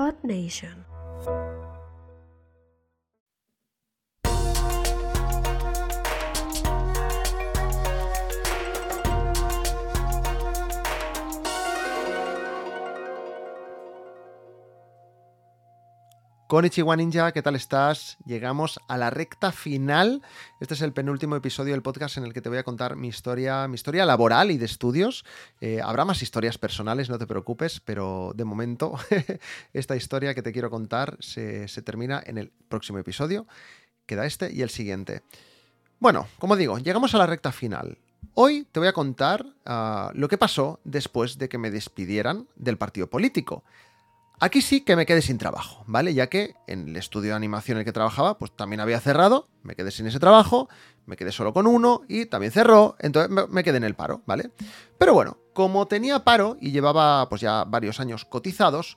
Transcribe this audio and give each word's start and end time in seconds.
Earth 0.00 0.24
Nation. 0.24 0.86
Konnichiwa 16.50 16.96
Ninja, 16.96 17.30
¿qué 17.30 17.42
tal 17.42 17.54
estás? 17.54 18.18
Llegamos 18.26 18.80
a 18.88 18.98
la 18.98 19.08
recta 19.08 19.52
final. 19.52 20.20
Este 20.58 20.74
es 20.74 20.82
el 20.82 20.92
penúltimo 20.92 21.36
episodio 21.36 21.74
del 21.74 21.82
podcast 21.82 22.16
en 22.16 22.24
el 22.24 22.32
que 22.32 22.40
te 22.40 22.48
voy 22.48 22.58
a 22.58 22.64
contar 22.64 22.96
mi 22.96 23.06
historia, 23.06 23.68
mi 23.68 23.76
historia 23.76 24.04
laboral 24.04 24.50
y 24.50 24.58
de 24.58 24.64
estudios. 24.64 25.24
Eh, 25.60 25.80
habrá 25.80 26.04
más 26.04 26.22
historias 26.22 26.58
personales, 26.58 27.08
no 27.08 27.18
te 27.18 27.28
preocupes, 27.28 27.78
pero 27.78 28.32
de 28.34 28.44
momento 28.44 28.94
esta 29.72 29.94
historia 29.94 30.34
que 30.34 30.42
te 30.42 30.50
quiero 30.50 30.70
contar 30.70 31.16
se, 31.20 31.68
se 31.68 31.82
termina 31.82 32.20
en 32.26 32.36
el 32.36 32.50
próximo 32.68 32.98
episodio. 32.98 33.46
Queda 34.04 34.26
este 34.26 34.52
y 34.52 34.62
el 34.62 34.70
siguiente. 34.70 35.22
Bueno, 36.00 36.26
como 36.40 36.56
digo, 36.56 36.78
llegamos 36.78 37.14
a 37.14 37.18
la 37.18 37.28
recta 37.28 37.52
final. 37.52 37.96
Hoy 38.34 38.66
te 38.72 38.80
voy 38.80 38.88
a 38.88 38.92
contar 38.92 39.46
ah, 39.66 40.10
lo 40.14 40.26
que 40.26 40.36
pasó 40.36 40.80
después 40.82 41.38
de 41.38 41.48
que 41.48 41.58
me 41.58 41.70
despidieran 41.70 42.48
del 42.56 42.76
partido 42.76 43.08
político. 43.08 43.62
Aquí 44.42 44.62
sí 44.62 44.80
que 44.80 44.96
me 44.96 45.04
quedé 45.04 45.20
sin 45.20 45.36
trabajo, 45.36 45.84
¿vale? 45.86 46.14
Ya 46.14 46.28
que 46.28 46.54
en 46.66 46.88
el 46.88 46.96
estudio 46.96 47.30
de 47.30 47.36
animación 47.36 47.76
en 47.76 47.80
el 47.80 47.84
que 47.84 47.92
trabajaba, 47.92 48.38
pues 48.38 48.56
también 48.56 48.80
había 48.80 48.98
cerrado, 48.98 49.48
me 49.62 49.74
quedé 49.76 49.90
sin 49.90 50.06
ese 50.06 50.18
trabajo, 50.18 50.70
me 51.04 51.16
quedé 51.16 51.30
solo 51.30 51.52
con 51.52 51.66
uno 51.66 52.02
y 52.08 52.24
también 52.24 52.50
cerró, 52.50 52.96
entonces 53.00 53.30
me- 53.50 53.62
quedé 53.62 53.76
en 53.76 53.84
el 53.84 53.94
paro, 53.94 54.22
¿vale? 54.26 54.50
Pero 54.98 55.12
bueno, 55.12 55.36
como 55.52 55.86
tenía 55.88 56.24
paro 56.24 56.56
y 56.58 56.70
llevaba 56.70 57.28
pues 57.28 57.42
ya 57.42 57.64
varios 57.64 58.00
años 58.00 58.24
cotizados, 58.24 58.96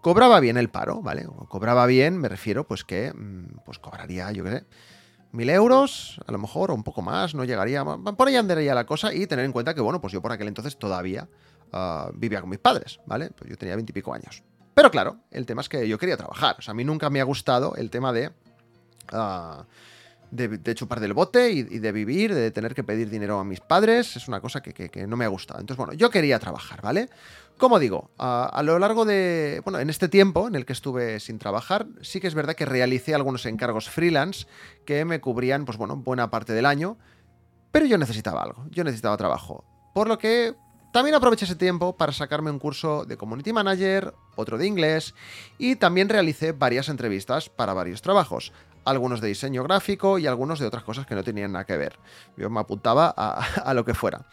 cobraba 0.00 0.38
bien 0.38 0.56
el 0.56 0.68
paro, 0.70 1.02
¿vale? 1.02 1.26
O 1.26 1.48
Cobraba 1.48 1.86
bien, 1.86 2.16
me 2.16 2.28
refiero 2.28 2.64
pues 2.64 2.84
que 2.84 3.12
mm, 3.12 3.64
pues 3.64 3.80
cobraría, 3.80 4.30
yo 4.30 4.44
qué 4.44 4.50
sé, 4.50 4.66
mil 5.32 5.50
euros, 5.50 6.20
a 6.24 6.30
lo 6.30 6.38
mejor, 6.38 6.70
o 6.70 6.74
un 6.74 6.84
poco 6.84 7.02
más, 7.02 7.34
no 7.34 7.42
llegaría, 7.42 7.84
por 7.84 8.28
ahí 8.28 8.36
andaría 8.36 8.76
la 8.76 8.86
cosa 8.86 9.12
y 9.12 9.26
tener 9.26 9.44
en 9.44 9.50
cuenta 9.50 9.74
que, 9.74 9.80
bueno, 9.80 10.00
pues 10.00 10.12
yo 10.12 10.22
por 10.22 10.30
aquel 10.30 10.46
entonces 10.46 10.78
todavía 10.78 11.28
ah, 11.72 12.12
vivía 12.14 12.40
con 12.40 12.50
mis 12.50 12.60
padres, 12.60 13.00
¿vale? 13.06 13.30
Pues 13.36 13.50
yo 13.50 13.56
tenía 13.58 13.74
veintipico 13.74 14.14
años. 14.14 14.44
Pero 14.74 14.90
claro, 14.90 15.18
el 15.30 15.46
tema 15.46 15.60
es 15.62 15.68
que 15.68 15.86
yo 15.88 15.98
quería 15.98 16.16
trabajar. 16.16 16.56
O 16.58 16.62
sea, 16.62 16.72
a 16.72 16.74
mí 16.74 16.84
nunca 16.84 17.08
me 17.10 17.20
ha 17.20 17.24
gustado 17.24 17.74
el 17.76 17.90
tema 17.90 18.12
de. 18.12 18.30
ah, 19.12 19.64
de, 20.30 20.74
chupar 20.74 20.98
del 20.98 21.12
bote 21.12 21.52
y, 21.52 21.62
de 21.62 21.92
vivir, 21.92 22.34
de 22.34 22.50
tener 22.50 22.74
que 22.74 22.82
pedir 22.82 23.08
dinero 23.08 23.38
a 23.38 23.44
mis 23.44 23.60
padres. 23.60 24.16
Es 24.16 24.26
una 24.26 24.40
cosa 24.40 24.60
que, 24.60 24.72
que- 24.72 25.06
no 25.06 25.16
me 25.16 25.24
ha 25.24 25.28
gustado. 25.28 25.60
Entonces, 25.60 25.78
bueno, 25.78 25.92
yo 25.92 26.10
quería 26.10 26.40
trabajar, 26.40 26.82
¿vale? 26.82 27.08
Como 27.56 27.78
digo, 27.78 28.10
a, 28.18 28.46
a 28.46 28.62
lo 28.64 28.80
largo 28.80 29.04
de. 29.04 29.60
Bueno, 29.64 29.78
en 29.78 29.90
este 29.90 30.08
tiempo 30.08 30.48
en 30.48 30.56
el 30.56 30.66
que 30.66 30.72
estuve 30.72 31.20
sin 31.20 31.38
trabajar, 31.38 31.86
sí 32.02 32.20
que 32.20 32.26
es 32.26 32.34
verdad 32.34 32.56
que 32.56 32.64
realicé 32.64 33.14
algunos 33.14 33.46
encargos 33.46 33.88
freelance 33.88 34.46
que 34.84 35.04
me 35.04 35.20
cubrían, 35.20 35.64
pues 35.66 35.78
bueno, 35.78 35.96
buena 35.96 36.30
parte 36.32 36.52
del 36.52 36.66
año. 36.66 36.98
Pero 37.70 37.86
yo 37.86 37.96
necesitaba 37.96 38.42
algo, 38.42 38.66
yo 38.70 38.82
necesitaba 38.82 39.16
trabajo. 39.16 39.64
Por 39.94 40.08
lo 40.08 40.18
que 40.18 40.54
también 40.94 41.16
aproveché 41.16 41.44
ese 41.44 41.56
tiempo 41.56 41.96
para 41.96 42.12
sacarme 42.12 42.52
un 42.52 42.60
curso 42.60 43.04
de 43.04 43.16
Community 43.16 43.52
Manager, 43.52 44.14
otro 44.36 44.58
de 44.58 44.68
inglés, 44.68 45.12
y 45.58 45.74
también 45.74 46.08
realicé 46.08 46.52
varias 46.52 46.88
entrevistas 46.88 47.48
para 47.48 47.74
varios 47.74 48.00
trabajos. 48.00 48.52
Algunos 48.84 49.20
de 49.20 49.26
diseño 49.26 49.64
gráfico 49.64 50.20
y 50.20 50.28
algunos 50.28 50.60
de 50.60 50.66
otras 50.66 50.84
cosas 50.84 51.04
que 51.04 51.16
no 51.16 51.24
tenían 51.24 51.50
nada 51.50 51.64
que 51.64 51.76
ver. 51.76 51.98
Yo 52.36 52.48
me 52.48 52.60
apuntaba 52.60 53.08
a, 53.16 53.74
lo 53.74 53.84
que 53.84 53.92
fuera. 53.92 54.24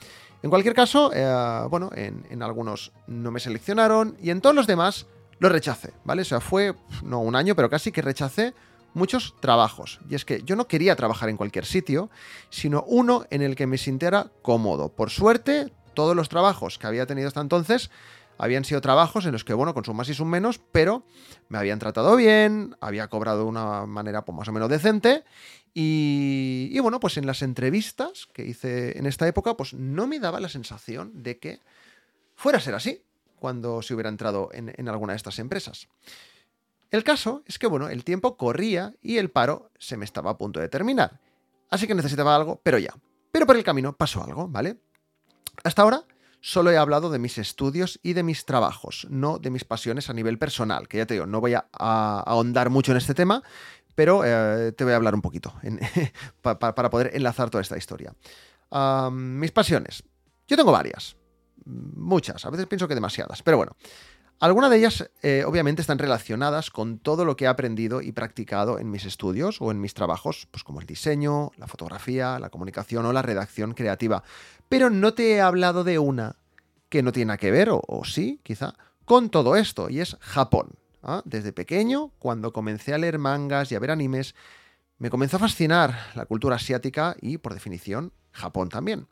En 0.43 0.51
cualquier 0.51 0.75
caso, 0.75 1.09
eh, 1.15 1.65
bueno, 1.67 1.89
en, 1.95 2.27
en 2.29 2.43
algunos 2.43 2.91
no 3.07 3.31
me 3.31 3.39
seleccionaron 3.39 4.15
y 4.21 4.29
en 4.29 4.39
todos 4.39 4.55
los 4.55 4.67
demás 4.67 5.07
lo 5.39 5.49
rechacé, 5.49 5.93
¿vale? 6.03 6.21
O 6.21 6.25
sea, 6.25 6.41
fue, 6.41 6.75
no 7.01 7.21
un 7.21 7.35
año, 7.35 7.55
pero 7.55 7.71
casi 7.71 7.91
que 7.91 8.03
rechacé 8.03 8.53
muchos 8.93 9.33
trabajos. 9.39 9.99
Y 10.07 10.13
es 10.13 10.25
que 10.25 10.43
yo 10.43 10.55
no 10.55 10.67
quería 10.67 10.95
trabajar 10.95 11.29
en 11.29 11.37
cualquier 11.37 11.65
sitio, 11.65 12.11
sino 12.51 12.83
uno 12.83 13.25
en 13.31 13.41
el 13.41 13.55
que 13.55 13.65
me 13.65 13.79
sintiera 13.79 14.27
cómodo. 14.43 14.89
Por 14.89 15.09
suerte, 15.09 15.73
todos 15.93 16.15
los 16.15 16.29
trabajos 16.29 16.77
que 16.77 16.87
había 16.87 17.05
tenido 17.05 17.27
hasta 17.27 17.41
entonces 17.41 17.89
habían 18.37 18.65
sido 18.65 18.81
trabajos 18.81 19.25
en 19.25 19.33
los 19.33 19.43
que, 19.43 19.53
bueno, 19.53 19.75
con 19.75 19.85
su 19.85 19.93
más 19.93 20.09
y 20.09 20.15
su 20.15 20.25
menos, 20.25 20.59
pero 20.71 21.05
me 21.47 21.59
habían 21.59 21.77
tratado 21.77 22.15
bien, 22.15 22.75
había 22.81 23.07
cobrado 23.07 23.39
de 23.39 23.45
una 23.45 23.85
manera 23.85 24.25
pues, 24.25 24.35
más 24.35 24.47
o 24.47 24.51
menos 24.51 24.67
decente. 24.67 25.23
Y, 25.75 26.69
y 26.71 26.79
bueno, 26.79 26.99
pues 26.99 27.17
en 27.17 27.27
las 27.27 27.43
entrevistas 27.43 28.27
que 28.33 28.43
hice 28.43 28.97
en 28.97 29.05
esta 29.05 29.27
época, 29.27 29.55
pues 29.55 29.75
no 29.75 30.07
me 30.07 30.19
daba 30.19 30.39
la 30.39 30.49
sensación 30.49 31.21
de 31.21 31.37
que 31.37 31.59
fuera 32.35 32.57
a 32.57 32.61
ser 32.61 32.73
así 32.73 33.03
cuando 33.37 33.83
se 33.83 33.93
hubiera 33.93 34.09
entrado 34.09 34.49
en, 34.53 34.73
en 34.75 34.89
alguna 34.89 35.13
de 35.13 35.17
estas 35.17 35.37
empresas. 35.37 35.87
El 36.89 37.03
caso 37.03 37.43
es 37.45 37.59
que, 37.59 37.67
bueno, 37.67 37.89
el 37.89 38.03
tiempo 38.03 38.37
corría 38.37 38.95
y 39.01 39.17
el 39.17 39.29
paro 39.29 39.69
se 39.77 39.97
me 39.97 40.05
estaba 40.05 40.31
a 40.31 40.37
punto 40.37 40.59
de 40.59 40.67
terminar. 40.67 41.19
Así 41.69 41.85
que 41.85 41.95
necesitaba 41.95 42.35
algo, 42.35 42.59
pero 42.63 42.79
ya. 42.79 42.93
Pero 43.31 43.45
por 43.45 43.55
el 43.55 43.63
camino 43.63 43.95
pasó 43.95 44.23
algo, 44.23 44.47
¿vale? 44.47 44.77
Hasta 45.63 45.81
ahora 45.81 46.05
solo 46.41 46.71
he 46.71 46.77
hablado 46.77 47.09
de 47.09 47.19
mis 47.19 47.37
estudios 47.37 47.99
y 48.03 48.13
de 48.13 48.23
mis 48.23 48.45
trabajos, 48.45 49.07
no 49.09 49.37
de 49.37 49.51
mis 49.51 49.63
pasiones 49.63 50.09
a 50.09 50.13
nivel 50.13 50.39
personal, 50.39 50.87
que 50.87 50.97
ya 50.97 51.05
te 51.05 51.13
digo, 51.13 51.27
no 51.27 51.39
voy 51.39 51.53
a, 51.53 51.67
ahondar 51.71 52.69
mucho 52.69 52.91
en 52.91 52.97
este 52.97 53.13
tema, 53.13 53.43
pero 53.95 54.23
eh, 54.25 54.71
te 54.71 54.83
voy 54.83 54.93
a 54.93 54.95
hablar 54.95 55.13
un 55.13 55.21
poquito 55.21 55.53
para 56.41 56.89
poder 56.89 57.11
enlazar 57.13 57.49
toda 57.49 57.61
esta 57.61 57.77
historia. 57.77 58.13
Mis 59.11 59.51
pasiones. 59.51 60.03
Yo 60.47 60.57
tengo 60.57 60.71
varias, 60.71 61.15
muchas, 61.65 62.45
a 62.45 62.49
veces 62.49 62.67
pienso 62.67 62.87
que 62.87 62.95
demasiadas, 62.95 63.43
pero 63.43 63.57
bueno. 63.57 63.75
Algunas 64.41 64.71
de 64.71 64.77
ellas 64.77 65.07
eh, 65.21 65.43
obviamente 65.45 65.81
están 65.81 65.99
relacionadas 65.99 66.71
con 66.71 66.97
todo 66.97 67.25
lo 67.25 67.35
que 67.35 67.45
he 67.45 67.47
aprendido 67.47 68.01
y 68.01 68.11
practicado 68.11 68.79
en 68.79 68.89
mis 68.89 69.05
estudios 69.05 69.61
o 69.61 69.69
en 69.69 69.79
mis 69.79 69.93
trabajos, 69.93 70.47
pues 70.49 70.63
como 70.63 70.81
el 70.81 70.87
diseño, 70.87 71.51
la 71.57 71.67
fotografía, 71.67 72.39
la 72.39 72.49
comunicación 72.49 73.05
o 73.05 73.13
la 73.13 73.21
redacción 73.21 73.75
creativa. 73.75 74.23
Pero 74.71 74.89
no 74.89 75.13
te 75.13 75.31
he 75.33 75.41
hablado 75.41 75.83
de 75.83 75.99
una 75.99 76.37
que 76.87 77.03
no 77.03 77.11
tiene 77.11 77.37
que 77.37 77.51
ver, 77.51 77.71
o, 77.71 77.81
o 77.85 78.05
sí, 78.05 78.39
quizá, 78.41 78.73
con 79.03 79.29
todo 79.29 79.57
esto, 79.57 79.89
y 79.89 79.99
es 79.99 80.15
Japón. 80.21 80.75
¿ah? 81.03 81.21
Desde 81.25 81.51
pequeño, 81.51 82.13
cuando 82.19 82.53
comencé 82.53 82.93
a 82.93 82.97
leer 82.97 83.19
mangas 83.19 83.69
y 83.69 83.75
a 83.75 83.79
ver 83.79 83.91
animes, 83.91 84.33
me 84.97 85.09
comenzó 85.09 85.35
a 85.35 85.39
fascinar 85.41 85.99
la 86.15 86.25
cultura 86.25 86.55
asiática 86.55 87.17
y, 87.19 87.37
por 87.37 87.53
definición, 87.53 88.13
Japón 88.31 88.69
también. 88.69 89.07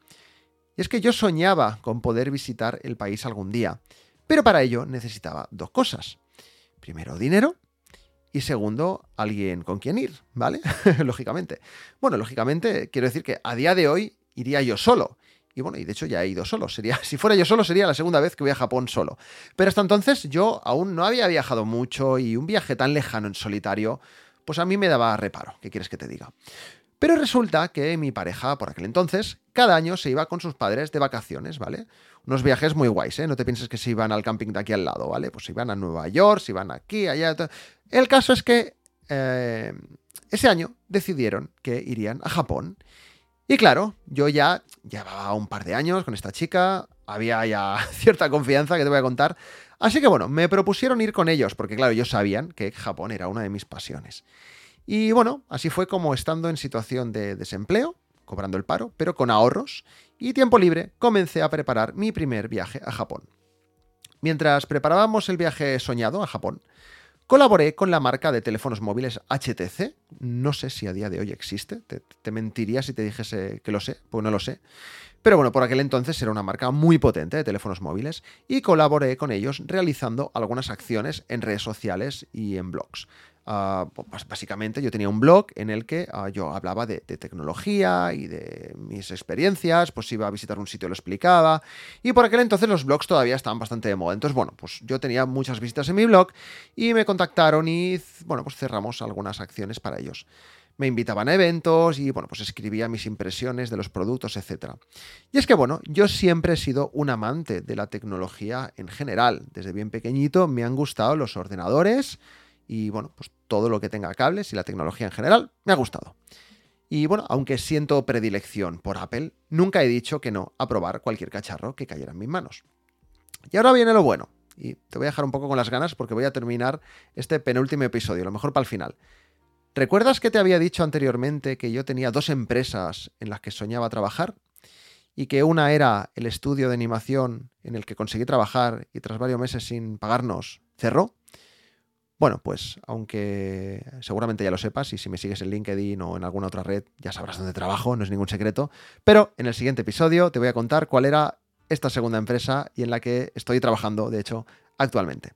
Y 0.78 0.82
es 0.82 0.88
que 0.88 1.02
yo 1.02 1.12
soñaba 1.12 1.80
con 1.82 2.00
poder 2.00 2.32
visitar 2.32 2.80
el 2.84 2.96
país 2.96 3.26
algún 3.26 3.52
día. 3.52 3.82
Pero 4.28 4.46
para 4.46 4.62
ello 4.62 4.86
necesitaba 4.86 5.50
dos 5.52 5.72
cosas. 5.72 6.20
Primero, 6.80 7.18
dinero. 7.18 7.58
Y 8.32 8.40
segundo, 8.42 9.10
alguien 9.18 9.64
con 9.64 9.80
quien 9.80 9.98
ir, 9.98 10.14
¿vale? 10.34 10.62
lógicamente. 11.04 11.60
Bueno, 12.00 12.16
lógicamente, 12.16 12.90
quiero 12.90 13.10
decir 13.10 13.24
que 13.24 13.42
a 13.44 13.56
día 13.56 13.76
de 13.76 13.90
hoy 13.90 14.16
iría 14.36 14.62
yo 14.62 14.78
solo. 14.78 15.18
Y 15.56 15.62
bueno, 15.62 15.78
y 15.78 15.84
de 15.84 15.92
hecho 15.92 16.06
ya 16.06 16.24
he 16.24 16.28
ido 16.28 16.46
solo. 16.46 16.70
Sería, 16.70 17.00
si 17.04 17.18
fuera 17.18 17.36
yo 17.36 17.46
solo, 17.46 17.64
sería 17.64 17.88
la 17.88 17.94
segunda 17.94 18.20
vez 18.20 18.36
que 18.36 18.44
voy 18.44 18.52
a 18.52 18.56
Japón 18.56 18.88
solo. 18.88 19.18
Pero 19.56 19.70
hasta 19.70 19.82
entonces 19.82 20.24
yo 20.24 20.62
aún 20.64 20.96
no 20.96 21.06
había 21.06 21.28
viajado 21.28 21.66
mucho 21.66 22.20
y 22.20 22.36
un 22.36 22.46
viaje 22.48 22.76
tan 22.76 22.94
lejano 22.94 23.28
en 23.28 23.36
solitario, 23.36 24.00
pues 24.46 24.60
a 24.60 24.66
mí 24.66 24.78
me 24.78 24.88
daba 24.88 25.16
reparo. 25.18 25.56
¿Qué 25.62 25.70
quieres 25.70 25.90
que 25.90 25.98
te 25.98 26.08
diga? 26.08 26.32
Pero 27.00 27.16
resulta 27.16 27.70
que 27.70 27.96
mi 27.96 28.12
pareja, 28.12 28.58
por 28.58 28.70
aquel 28.70 28.84
entonces, 28.84 29.38
cada 29.54 29.76
año 29.76 29.96
se 29.96 30.10
iba 30.10 30.26
con 30.26 30.42
sus 30.42 30.54
padres 30.54 30.92
de 30.92 31.00
vacaciones, 31.00 31.58
¿vale? 31.58 31.88
Unos 32.28 32.44
viajes 32.44 32.76
muy 32.76 32.90
guays, 32.90 33.20
¿eh? 33.20 33.28
No 33.28 33.38
te 33.38 33.46
pienses 33.46 33.70
que 33.70 33.78
se 33.78 33.92
iban 33.92 34.12
al 34.12 34.22
camping 34.22 34.48
de 34.48 34.60
aquí 34.60 34.74
al 34.74 34.84
lado, 34.84 35.08
¿vale? 35.08 35.32
Pues 35.32 35.46
se 35.46 35.54
iban 35.54 35.70
a 35.70 35.76
Nueva 35.76 36.10
York, 36.10 36.42
se 36.42 36.52
iban 36.52 36.72
aquí, 36.72 37.08
allá. 37.08 37.36
El 37.90 38.08
caso 38.10 38.34
es 38.34 38.44
que 38.44 38.76
eh, 39.08 39.74
ese 40.30 40.50
año 40.50 40.76
decidieron 40.90 41.52
que 41.62 41.82
irían 41.86 42.20
a 42.24 42.30
Japón. 42.30 42.78
Y 43.52 43.58
claro, 43.58 43.96
yo 44.06 44.30
ya 44.30 44.62
llevaba 44.88 45.34
un 45.34 45.48
par 45.48 45.64
de 45.64 45.74
años 45.74 46.04
con 46.04 46.14
esta 46.14 46.32
chica, 46.32 46.88
había 47.08 47.44
ya 47.48 47.80
cierta 47.92 48.30
confianza 48.30 48.78
que 48.78 48.84
te 48.84 48.90
voy 48.90 49.00
a 49.00 49.02
contar. 49.02 49.36
Así 49.80 50.00
que 50.00 50.08
bueno, 50.08 50.30
me 50.30 50.48
propusieron 50.48 51.02
ir 51.02 51.14
con 51.14 51.30
ellos, 51.30 51.56
porque 51.56 51.76
claro, 51.76 51.92
ellos 51.92 52.12
sabían 52.12 52.52
que 52.52 52.72
Japón 52.72 53.12
era 53.12 53.28
una 53.28 53.42
de 53.42 53.50
mis 53.50 53.66
pasiones. 53.66 54.24
Y 54.86 55.14
bueno, 55.14 55.42
así 55.50 55.72
fue 55.72 55.88
como 55.88 56.14
estando 56.14 56.48
en 56.48 56.58
situación 56.58 57.12
de 57.12 57.36
desempleo, 57.36 57.96
cobrando 58.24 58.56
el 58.56 58.66
paro, 58.66 58.94
pero 58.98 59.16
con 59.16 59.32
ahorros 59.32 59.84
y 60.20 60.34
tiempo 60.34 60.60
libre, 60.60 60.94
comencé 61.00 61.42
a 61.42 61.50
preparar 61.50 61.96
mi 61.96 62.12
primer 62.12 62.50
viaje 62.50 62.80
a 62.86 62.92
Japón. 62.92 63.24
Mientras 64.22 64.68
preparábamos 64.68 65.28
el 65.28 65.38
viaje 65.38 65.80
soñado 65.80 66.22
a 66.22 66.28
Japón, 66.28 66.62
colaboré 67.30 67.76
con 67.76 67.92
la 67.92 68.00
marca 68.00 68.32
de 68.32 68.42
teléfonos 68.42 68.82
móviles 68.82 69.22
HTC. 69.30 69.94
No 70.20 70.52
sé 70.52 70.72
si 70.72 70.88
a 70.88 70.94
día 70.94 71.12
de 71.12 71.20
hoy 71.20 71.32
existe, 71.32 71.76
te, 71.76 72.32
mentiría 72.32 72.82
si 72.82 72.92
te 72.92 73.04
dijese 73.04 73.62
que 73.64 73.72
lo 73.72 73.80
sé, 73.80 73.98
pues 74.10 74.24
no 74.24 74.32
lo 74.32 74.40
sé. 74.40 74.62
Pero 75.22 75.36
bueno, 75.36 75.52
por 75.52 75.62
aquel 75.62 75.80
entonces 75.80 76.20
era 76.24 76.32
una 76.32 76.42
marca 76.42 76.72
muy 76.72 76.98
potente 76.98 77.38
de 77.38 77.44
teléfonos 77.44 77.82
móviles 77.82 78.24
y 78.48 78.62
colaboré 78.62 79.16
con 79.16 79.32
ellos 79.32 79.62
realizando 79.68 80.32
algunas 80.34 80.72
acciones 80.72 81.24
en 81.30 81.42
redes 81.42 81.62
sociales 81.62 82.26
y 82.34 82.58
en 82.58 82.72
blogs. 82.72 83.08
Ah, 83.52 83.88
pues 84.12 84.28
básicamente 84.28 84.80
yo 84.80 84.92
tenía 84.92 85.10
un 85.10 85.20
blog 85.20 85.48
en 85.56 85.72
el 85.72 85.88
que 85.88 86.08
ah, 86.14 86.30
yo 86.30 86.54
hablaba 86.54 86.86
de, 86.86 87.00
tecnología 87.00 88.14
y 88.14 88.28
de 88.28 88.76
mis 88.78 89.10
experiencias, 89.10 89.92
pues 89.92 90.12
iba 90.12 90.28
a 90.28 90.30
visitar 90.30 90.60
un 90.60 90.68
sitio 90.68 90.86
y 90.86 90.90
lo 90.90 90.94
explicaba. 90.94 91.64
Y 92.04 92.14
por 92.14 92.26
aquel 92.26 92.42
entonces 92.42 92.70
los 92.70 92.86
blogs 92.86 93.08
todavía 93.08 93.36
estaban 93.36 93.58
bastante 93.58 93.90
de 93.90 93.96
moda. 93.96 94.14
Entonces, 94.14 94.36
bueno, 94.36 94.54
pues 94.56 94.82
yo 94.84 95.00
tenía 95.00 95.26
muchas 95.26 95.60
visitas 95.60 95.90
en 95.90 95.96
mi 95.96 96.06
blog 96.06 96.28
y 96.76 96.94
me 96.94 97.06
contactaron 97.06 97.68
y, 97.68 98.00
bueno, 98.28 98.44
pues 98.44 98.56
cerramos 98.56 99.02
algunas 99.02 99.42
acciones 99.42 99.80
para 99.80 99.98
ellos. 99.98 100.28
Me 100.78 100.86
invitaban 100.86 101.28
a 101.28 101.34
eventos 101.34 101.98
y, 101.98 102.12
bueno, 102.12 102.28
pues 102.28 102.42
escribía 102.42 102.88
mis 102.88 103.08
impresiones 103.08 103.72
de 103.72 103.78
los 103.78 103.90
productos, 103.90 104.38
etc. 104.38 104.74
Y 105.32 105.40
es 105.40 105.48
que, 105.48 105.56
bueno, 105.56 105.82
yo 105.86 106.08
siempre 106.08 106.54
he 106.54 106.58
sido 106.58 106.92
un 106.94 107.10
amante 107.10 107.62
de 107.62 107.76
la 107.76 107.88
tecnología 107.88 108.76
en 108.78 108.90
general. 108.90 109.48
Desde 109.52 109.74
bien 109.74 109.90
pequeñito 109.90 110.48
me 110.48 110.64
han 110.64 110.76
gustado 110.76 111.16
los 111.16 111.36
ordenadores, 111.36 112.20
y 112.70 112.92
bueno, 112.92 113.12
pues 113.16 113.32
todo 113.48 113.68
lo 113.68 113.82
que 113.82 113.90
tenga 113.90 114.14
cables 114.14 114.54
y 114.54 114.56
la 114.56 114.64
tecnología 114.64 115.08
en 115.08 115.12
general 115.12 115.52
me 115.66 115.74
ha 115.74 115.76
gustado. 115.76 116.16
Y 116.88 117.08
bueno, 117.08 117.26
aunque 117.28 117.58
siento 117.58 118.06
predilección 118.06 118.78
por 118.78 119.00
Apple, 119.00 119.34
nunca 119.50 119.84
he 119.84 119.88
dicho 119.88 120.22
que 120.22 120.32
no 120.32 120.54
a 120.60 120.68
probar 120.68 121.02
cualquier 121.02 121.32
cacharro 121.32 121.76
que 121.76 121.88
cayera 121.88 122.12
en 122.12 122.20
mis 122.20 122.30
manos. 122.30 122.64
Y 123.52 123.58
ahora 123.58 123.74
viene 123.74 123.92
lo 123.92 124.04
bueno, 124.04 124.30
y 124.56 124.76
te 124.76 125.00
voy 125.00 125.08
a 125.08 125.10
dejar 125.10 125.26
un 125.26 125.32
poco 125.32 125.48
con 125.48 125.58
las 125.58 125.72
ganas 125.72 125.96
porque 125.96 126.14
voy 126.14 126.26
a 126.26 126.32
terminar 126.32 126.80
este 127.16 127.40
penúltimo 127.40 127.86
episodio, 127.86 128.24
lo 128.24 128.32
mejor 128.32 128.54
para 128.54 128.62
el 128.62 128.68
final. 128.68 128.96
¿Recuerdas 129.74 130.20
que 130.20 130.30
te 130.30 130.38
había 130.38 130.60
dicho 130.60 130.84
anteriormente 130.84 131.58
que 131.58 131.72
yo 131.72 131.86
tenía 131.86 132.12
dos 132.12 132.30
empresas 132.30 133.12
en 133.20 133.32
las 133.32 133.42
que 133.42 133.50
soñaba 133.50 133.90
trabajar? 133.90 134.36
Y 135.16 135.26
que 135.26 135.42
una 135.44 135.72
era 135.72 136.12
el 136.14 136.28
estudio 136.28 136.68
de 136.68 136.76
animación 136.76 137.50
en 137.64 137.76
el 137.76 137.86
que 137.86 137.96
conseguí 137.96 138.26
trabajar 138.26 138.88
y 138.94 139.00
tras 139.00 139.18
varios 139.18 139.40
meses 139.40 139.66
sin 139.66 139.98
pagarnos 139.98 140.62
cerró. 140.78 141.16
Bueno, 142.20 142.42
pues 142.44 142.80
aunque 142.86 143.84
seguramente 144.02 144.44
ya 144.44 144.52
lo 144.52 144.58
sepas 144.58 144.92
y 144.92 144.98
si 144.98 145.08
me 145.08 145.18
sigues 145.18 145.42
en 145.42 145.50
LinkedIn 145.52 146.02
o 146.02 146.18
en 146.18 146.26
alguna 146.26 146.48
otra 146.48 146.64
red 146.64 146.84
ya 146.98 147.14
sabrás 147.14 147.38
dónde 147.38 147.54
trabajo, 147.54 147.96
no 147.96 148.04
es 148.04 148.10
ningún 148.10 148.28
secreto, 148.28 148.70
pero 149.06 149.34
en 149.38 149.48
el 149.48 149.54
siguiente 149.54 149.84
episodio 149.84 150.30
te 150.30 150.38
voy 150.38 150.50
a 150.50 150.54
contar 150.54 150.88
cuál 150.88 151.06
era 151.06 151.40
esta 151.70 151.90
segunda 151.90 152.18
empresa 152.18 152.72
y 152.76 152.84
en 152.84 152.90
la 152.90 153.00
que 153.00 153.32
estoy 153.36 153.62
trabajando, 153.62 154.10
de 154.10 154.20
hecho, 154.20 154.46
actualmente. 154.78 155.32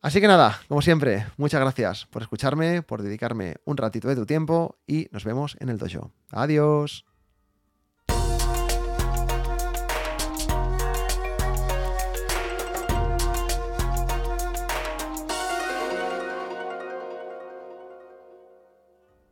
Así 0.00 0.20
que 0.20 0.28
nada, 0.28 0.58
como 0.68 0.80
siempre, 0.80 1.26
muchas 1.36 1.60
gracias 1.60 2.06
por 2.06 2.22
escucharme, 2.22 2.82
por 2.82 3.02
dedicarme 3.02 3.56
un 3.64 3.76
ratito 3.76 4.08
de 4.08 4.16
tu 4.16 4.24
tiempo 4.24 4.78
y 4.86 5.08
nos 5.10 5.24
vemos 5.24 5.56
en 5.60 5.68
el 5.68 5.76
dojo. 5.76 6.12
Adiós. 6.30 7.07